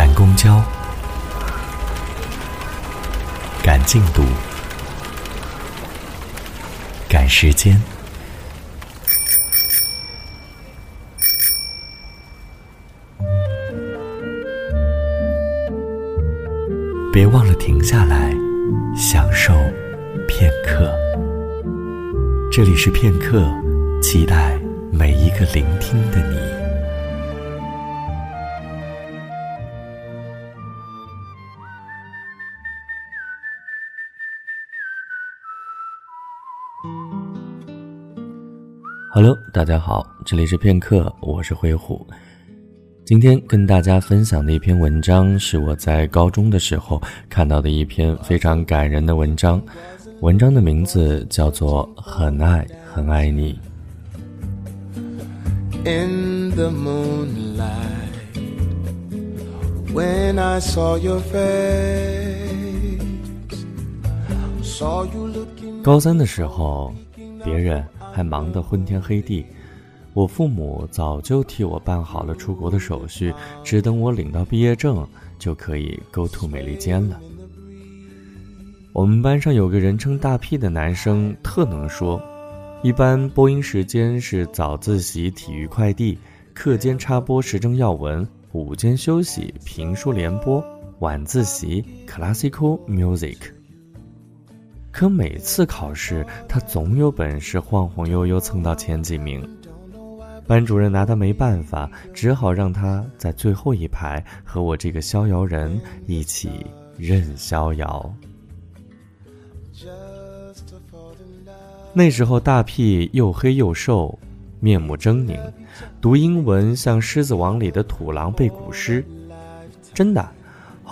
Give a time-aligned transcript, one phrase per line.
[0.00, 0.64] 赶公交，
[3.62, 4.22] 赶进度，
[7.06, 7.78] 赶时间。
[17.12, 18.34] 别忘了停下来，
[18.96, 19.52] 享受
[20.26, 20.90] 片刻。
[22.50, 23.46] 这里是片刻，
[24.02, 24.58] 期待
[24.90, 26.39] 每一个聆听的你。
[39.22, 42.06] Hello，大家好，这里是片刻，我是灰虎。
[43.04, 46.98] 今天跟大家分享的一篇文章，是我在高中的时候
[47.28, 49.60] 看到的一篇非常感人的文章。
[50.20, 53.60] 文章的名字叫做《很爱很爱你》。
[55.84, 57.68] in the moonlight
[59.92, 61.42] when i saw you face
[64.62, 66.94] saw you look in 高三的时候，
[67.44, 69.44] 别人还忙得昏天黑地。
[70.12, 75.06] 我父母早就替我办好了出国的手续，只等我领到毕业证，
[75.38, 77.20] 就可以 go to 美利坚了。
[78.92, 82.20] 我们班上有个人称大屁的男生，特能说。
[82.82, 86.18] 一般播音时间是早自习体育快递，
[86.54, 90.64] 课间插播时政要闻，午间休息评书联播，
[90.98, 93.59] 晚自习 classical music。
[94.92, 99.46] 可每次考试，他总有本事晃晃悠悠蹭到前几名。
[100.46, 106.66] 班主任拿他没办法，只好让他在最后一排和我这个逍遥人一起
[106.98, 108.12] 任逍遥。
[111.92, 114.18] 那时候大屁又黑又瘦，
[114.58, 115.38] 面目狰狞，
[116.00, 119.04] 读英文像《狮子王》里的土狼背古诗。
[119.94, 120.28] 真的，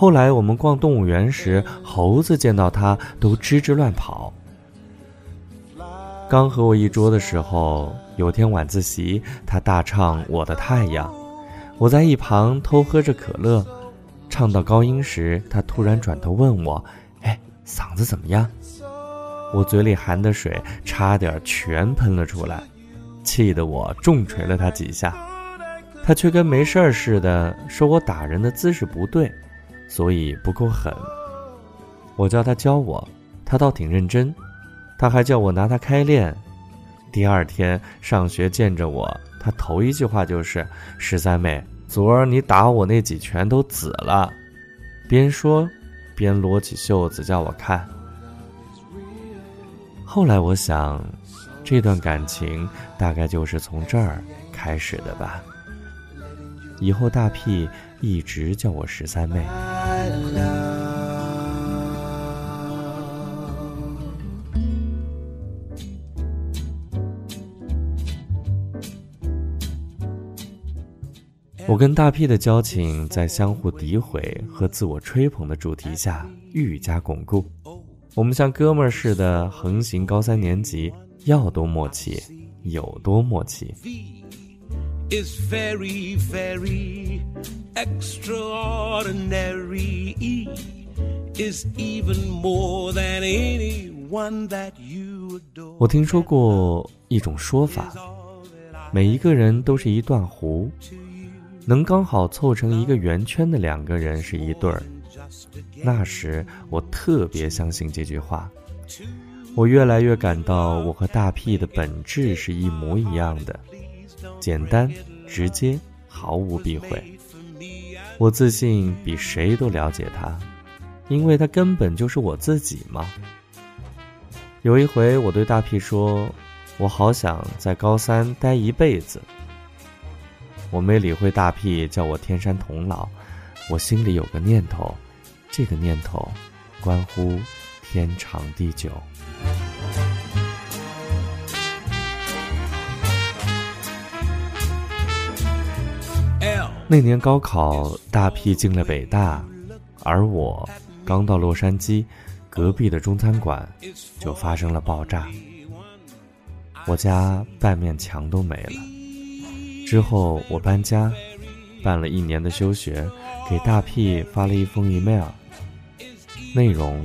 [0.00, 4.32] 后来我们逛动物园时，猴子见到他都吱吱乱跑。
[6.30, 7.92] 刚和我一桌的时候。
[8.16, 11.08] 有天晚自习，他大唱《我的太阳》，
[11.78, 13.64] 我在一旁偷喝着可乐。
[14.28, 16.84] 唱到高音时，他突然转头问我
[17.22, 18.48] ：“哎，嗓子怎么样？”
[19.54, 22.60] 我嘴里含的水差点全喷了出来，
[23.24, 25.16] 气得我重锤了他几下。
[26.04, 29.32] 他却跟没事儿似的，说我打人的姿势不对，
[29.88, 30.94] 所以不够狠。
[32.16, 33.08] 我叫他教我，
[33.44, 34.34] 他倒挺认真，
[34.98, 36.36] 他还叫我拿他开练。
[37.10, 39.08] 第二天上学见着我，
[39.40, 40.66] 他头一句话就是
[40.98, 44.30] ：“十三妹，昨儿你打我那几拳都紫了。”
[45.08, 45.66] 边说
[46.14, 47.88] 边撸起袖子叫我看。
[50.04, 51.02] 后来我想，
[51.64, 54.22] 这段感情大概就是从这儿
[54.52, 55.42] 开始的吧。
[56.80, 57.68] 以后大屁
[58.00, 59.44] 一直叫我十三妹。
[71.66, 77.44] 我跟大屁的交情在相互诋毁和自我吹捧的主题下愈加巩固。
[78.14, 80.90] 我们像哥们儿似的横行高三年级，
[81.26, 82.22] 要多默契
[82.62, 83.74] 有多默契。
[85.10, 87.22] Is very very
[87.76, 90.14] extraordinary.
[90.20, 90.48] E
[91.38, 95.76] is even more than anyone that you adore.
[95.78, 97.90] 我听说过一种说法
[98.92, 100.68] 每一个人都是一段弧
[101.64, 104.82] 能刚好凑成一个圆圈的两个人是一对儿。
[105.82, 108.50] 那时我特别相信这句话
[109.54, 113.58] 我越来越感到我和大 p 的本质是一模一样的。
[114.40, 114.90] 简单
[115.26, 117.18] 直接，毫无避讳。
[118.18, 120.38] 我自信比谁都了解他，
[121.08, 123.08] 因为他根本就是我自己嘛。
[124.62, 126.28] 有一回我对大屁说
[126.78, 129.20] ：“我好想在高三待一辈子。”
[130.70, 133.08] 我没理会大屁叫我天山童姥，
[133.70, 134.94] 我心里有个念头，
[135.50, 136.28] 这个念头
[136.80, 137.38] 关乎
[137.82, 138.90] 天长地久。
[146.90, 149.44] 那年高考，大屁进了北大，
[150.04, 150.66] 而我
[151.04, 152.02] 刚到洛杉矶，
[152.48, 153.70] 隔壁的中餐馆
[154.18, 155.28] 就发生了爆炸，
[156.86, 158.80] 我家半面墙都没了。
[159.86, 161.12] 之后我搬家，
[161.82, 163.06] 办了一年的休学，
[163.50, 165.28] 给大屁发了一封 email，
[166.54, 167.04] 内容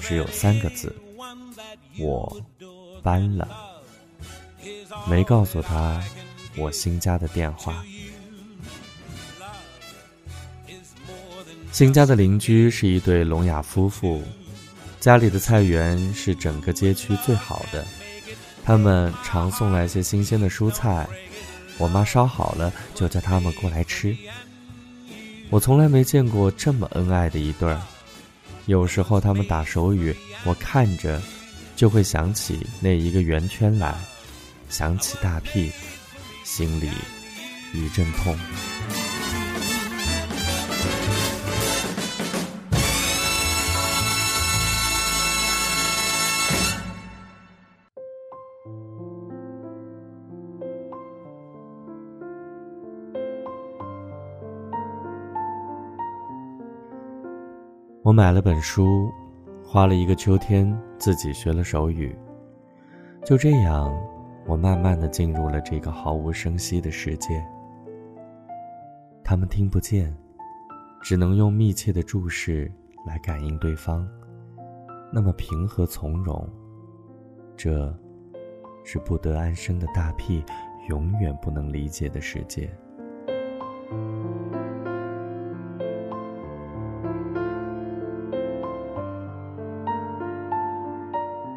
[0.00, 0.94] 只有三个字：
[1.98, 2.40] 我
[3.02, 3.48] 搬了。
[5.08, 6.00] 没告诉他
[6.56, 7.84] 我新家的电话。
[11.74, 14.22] 新家的邻居是一对聋哑夫妇，
[15.00, 17.84] 家里的菜园是整个街区最好的。
[18.64, 21.04] 他们常送来些新鲜的蔬菜，
[21.76, 24.16] 我妈烧好了就叫他们过来吃。
[25.50, 27.82] 我从来没见过这么恩爱的一对儿。
[28.66, 31.20] 有时候他们打手语，我看着
[31.74, 33.92] 就会想起那一个圆圈来，
[34.68, 35.72] 想起大屁，
[36.44, 36.88] 心里
[37.72, 38.38] 一阵痛。
[58.04, 59.10] 我买了本书，
[59.64, 62.14] 花了一个秋天自己学了手语。
[63.24, 63.98] 就这样，
[64.44, 67.42] 我慢慢的进入了这个毫无声息的世界。
[69.24, 70.14] 他们听不见，
[71.00, 72.70] 只能用密切的注视
[73.06, 74.06] 来感应对方。
[75.10, 76.46] 那么平和从容，
[77.56, 77.90] 这，
[78.84, 80.44] 是不得安生的大屁
[80.90, 82.70] 永远不能理解的世界。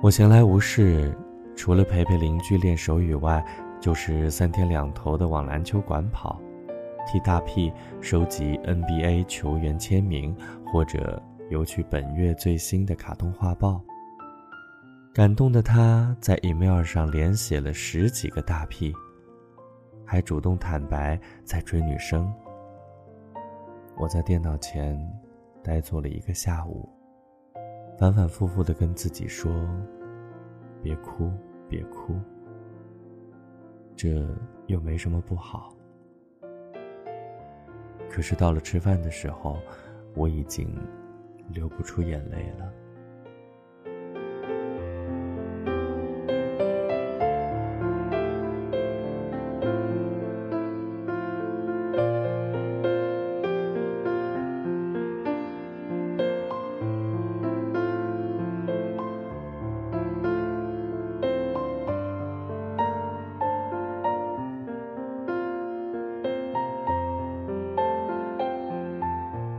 [0.08, 1.14] 我闲来无事，
[1.54, 3.46] 除了陪陪邻居练手语外，
[3.82, 6.42] 就是三天两头的往篮球馆跑，
[7.06, 7.70] 替大屁
[8.00, 10.34] 收集 NBA 球员签名，
[10.66, 13.82] 或者邮去本月最新的卡通画报。
[15.14, 18.94] 感动的他在 email 上连写了十几个大屁，
[20.06, 22.34] 还主动坦白在追女生。
[23.98, 24.98] 我在电脑前
[25.62, 26.88] 呆坐了一个下午。
[28.00, 29.52] 反反复复的跟自己说
[30.88, 31.30] ：“别哭，
[31.68, 32.16] 别哭。”
[33.94, 34.26] 这
[34.68, 35.76] 又没什么不好。
[38.10, 39.58] 可是到了吃饭的时候，
[40.16, 40.74] 我已经
[41.50, 42.72] 流不出眼泪了。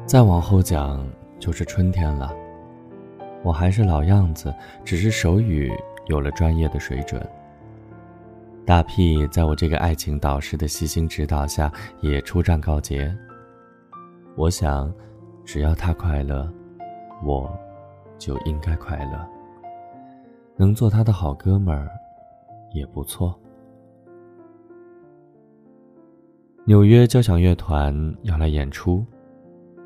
[0.09, 1.07] 再往后讲
[1.39, 2.35] 就是春天了，
[3.43, 5.71] 我还是老样子，只是手语
[6.07, 7.21] 有了专业的水准。
[8.65, 11.71] 大屁在我这个爱情导师的悉心指导下
[12.01, 13.15] 也出战告捷。
[14.35, 14.91] 我想，
[15.45, 16.51] 只要他快乐，
[17.23, 17.55] 我
[18.17, 19.29] 就应该快乐。
[20.57, 21.87] 能做他的好哥们儿，
[22.73, 23.39] 也不错。
[26.65, 29.05] 纽约交响乐团要来演出。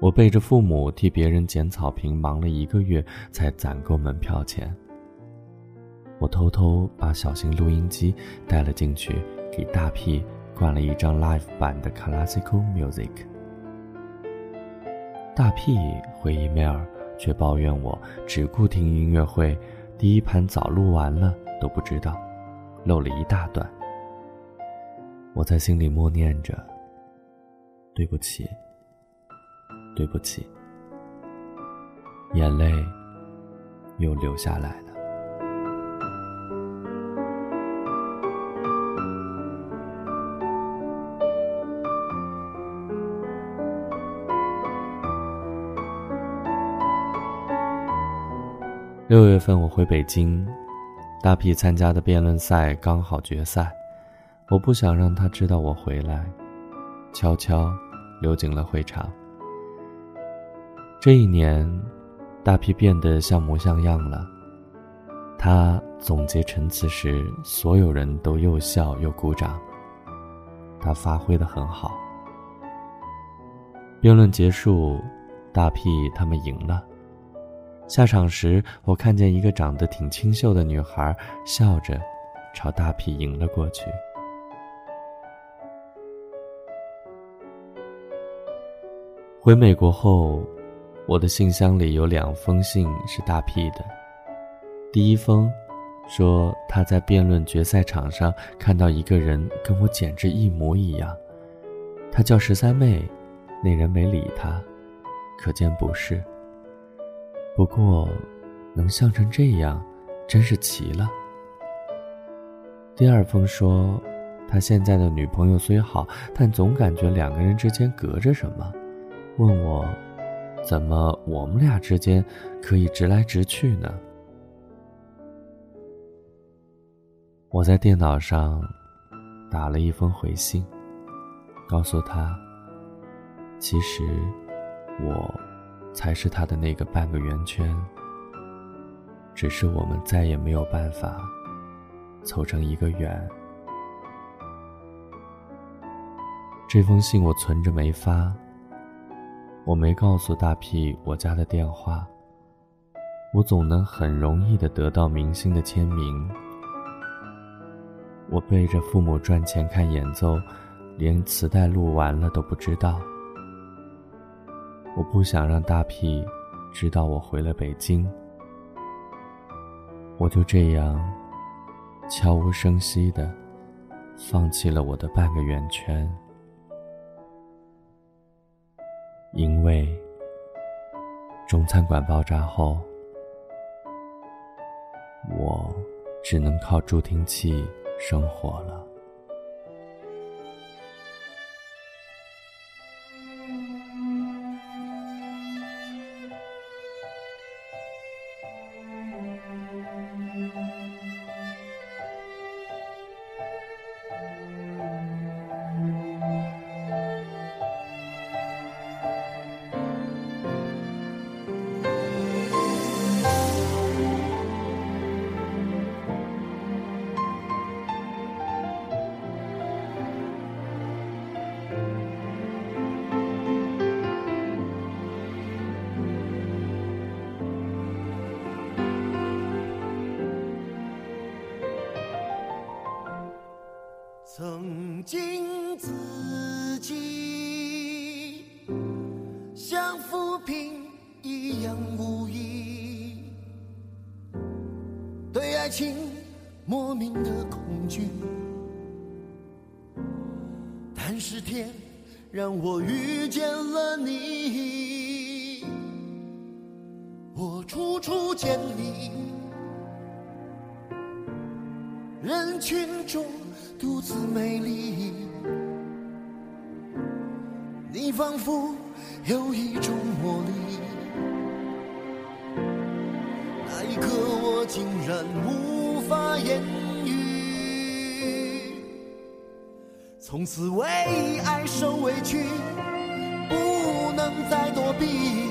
[0.03, 4.75] 我背着父母替别人捡草坪，忙了一个月才攒够门票钱。
[6.19, 8.13] 我偷偷把小型录音机
[8.49, 9.15] 带了进去，
[9.57, 10.21] 给大屁
[10.59, 13.11] 灌了一张 live 版的 classical music。
[15.37, 15.79] 大屁
[16.17, 16.81] 回 email
[17.17, 17.97] 却抱怨我
[18.27, 19.57] 只顾听音乐会，
[19.97, 22.21] 第一盘早录完了都不知道，
[22.85, 23.65] 漏了一大段。
[25.33, 26.59] 我在心里默念着
[27.95, 28.45] ：“对不起。”
[29.95, 30.47] 对不起，
[32.35, 32.73] 眼泪
[33.99, 34.93] 又流下来了。
[49.09, 50.47] 六月份我回北京，
[51.23, 53.71] 大批参加的辩论赛刚好决赛，
[54.49, 56.25] 我不想让他知道我回来，
[57.13, 57.71] 悄悄
[58.23, 59.13] 溜进了会场。
[61.03, 61.69] 这一年，
[62.45, 64.25] 大皮变得像模像样了。
[65.37, 69.61] 他总结陈词时，所有人都又笑又鼓掌。
[70.79, 71.91] 他发挥的很好。
[74.01, 74.97] 辩论结束，
[75.53, 76.85] 大屁他们赢了。
[77.89, 81.13] 下场时，我看见一个长得挺清秀的女孩
[81.45, 82.01] 笑着，
[82.55, 83.87] 朝大屁迎了过去。
[89.41, 90.41] 回美国后。
[91.07, 93.85] 我的信箱里有两封信是大屁的。
[94.93, 95.51] 第一封，
[96.09, 101.17] 说他在辩论决赛场上看到一个人跟我简直一模一样，
[102.13, 103.03] 他叫十三妹，
[103.65, 104.63] 那人没理他，
[105.41, 106.23] 可见不是。
[107.57, 108.09] 不过，
[108.75, 109.85] 能像成这样，
[110.29, 111.11] 真是奇了。
[112.95, 114.01] 第二封说，
[114.49, 118.73] 他现在的女朋友虽好，但总感觉两个人之间隔着什么，
[119.39, 119.85] 问我。
[120.63, 122.25] 怎么我们俩之间
[122.63, 123.93] 可以直来直去呢？
[127.51, 128.63] 我在电脑上
[129.51, 130.65] 打了一封回信，
[131.69, 132.39] 告诉他，
[133.59, 134.03] 其实
[135.03, 135.35] 我
[135.93, 137.77] 才是他的那个半个圆圈，
[139.35, 141.21] 只是我们再也没有办法
[142.23, 143.29] 凑成一个圆。
[146.69, 148.33] 这封信我存着没发。
[149.65, 152.05] 我没告诉大屁我家的电话，
[153.33, 156.29] 我总能很容易的得到明星的签名。
[158.29, 160.37] 我背着父母赚钱看演奏，
[160.99, 163.01] 连磁带录完了都不知道。
[164.97, 166.25] 我不想让大屁
[166.73, 168.11] 知道我回了北京，
[170.19, 171.01] 我就这样
[172.11, 173.33] 悄无声息的
[174.17, 176.11] 放弃了我的半个圆圈。
[179.33, 179.89] 因为
[181.49, 182.79] 中餐馆爆炸后，
[185.39, 185.75] 我
[186.23, 187.67] 只能靠助听器
[187.99, 188.87] 生活了。
[234.35, 238.47] 曾经自己
[239.55, 240.87] 像浮萍
[241.21, 243.25] 一样无依，
[245.31, 245.95] 对爱情
[246.65, 248.09] 莫名的恐惧。
[250.95, 251.69] 但是天
[252.31, 255.63] 让我遇见了你，
[257.35, 259.11] 我处处见你，
[262.63, 263.27] 群中。
[263.79, 265.13] 独自美丽，
[267.93, 268.73] 你仿佛
[269.25, 269.93] 有一种
[270.23, 270.53] 魔力。
[273.67, 274.07] 那一刻，
[274.41, 276.63] 我竟然无法言
[277.05, 277.11] 语。
[280.21, 280.87] 从此为
[281.45, 282.45] 爱受委屈，
[283.49, 285.51] 不能再躲避。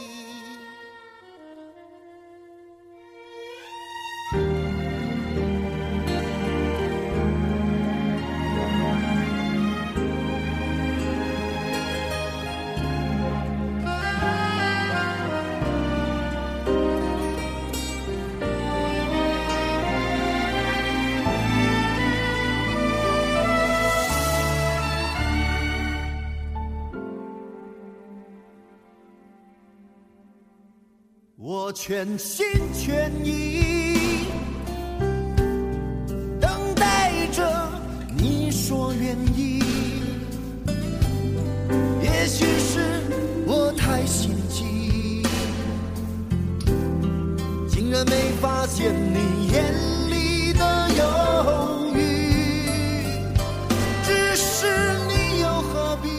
[31.83, 32.45] 全心
[32.77, 34.27] 全意
[36.39, 37.41] 等待着
[38.15, 39.63] 你说愿意，
[42.03, 43.01] 也许是
[43.47, 45.23] 我太心急，
[47.67, 49.73] 竟然没发现你眼
[50.07, 51.99] 里的犹豫。
[54.03, 54.67] 只是
[55.07, 56.09] 你又何必？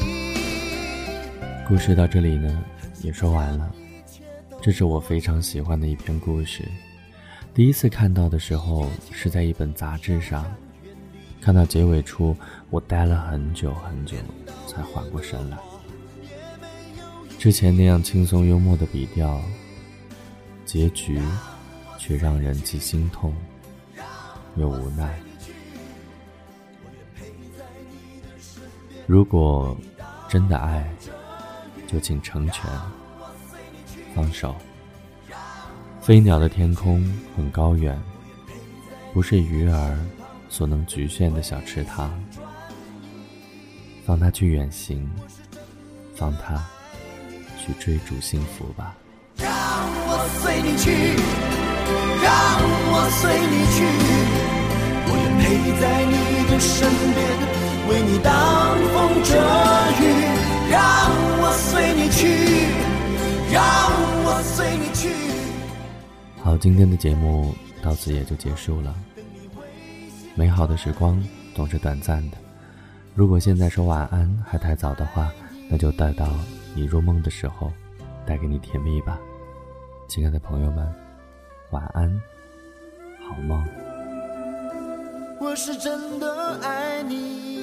[1.69, 2.53] 故事到这里呢，
[3.01, 3.71] 也说完了。
[4.63, 6.63] 这是我非常喜欢的一篇故事。
[7.53, 10.47] 第一次看到的时候是在一本杂志上，
[11.41, 12.37] 看到结尾处，
[12.71, 14.17] 我呆了很久很久，
[14.69, 15.59] 才缓过神来。
[17.41, 19.43] 之前那样轻松幽默的笔调，
[20.65, 21.21] 结局
[21.99, 23.35] 却让人既心痛
[24.55, 25.13] 又无奈。
[29.09, 29.77] 如果
[30.29, 30.89] 真的爱，
[31.89, 32.65] 就请成全。
[34.15, 34.55] 放手。
[36.01, 37.03] 飞鸟的天空
[37.37, 38.01] 很高远，
[39.13, 39.97] 不是鱼儿
[40.49, 42.13] 所能局限的小池塘。
[44.05, 45.09] 放它去远行，
[46.17, 46.61] 放它
[47.57, 48.97] 去追逐幸福吧。
[49.37, 50.91] 让我随你去，
[52.21, 52.33] 让
[52.91, 53.79] 我随你去，
[55.07, 55.43] 我愿陪
[55.81, 56.17] 在你
[56.51, 57.23] 的身边，
[57.89, 58.29] 为你挡
[58.93, 59.31] 风遮
[60.03, 60.03] 雨。
[60.71, 60.81] 让
[61.41, 62.21] 我随你去，
[63.53, 63.63] 让
[64.25, 65.11] 我随你去。
[66.43, 68.95] 好，今天的节目到此也就结束了。
[70.35, 71.23] 美好的时光
[71.55, 72.39] 总是短暂的，
[73.15, 75.31] 如果现在说晚安还太早的话，
[75.69, 76.27] 那就待到
[76.75, 77.71] 你入梦的时候，
[78.25, 79.19] 带给你甜蜜吧。
[80.09, 80.91] 亲爱的朋友们，
[81.73, 82.11] 晚安，
[83.29, 83.63] 好梦。
[85.39, 87.62] 我是真的爱你。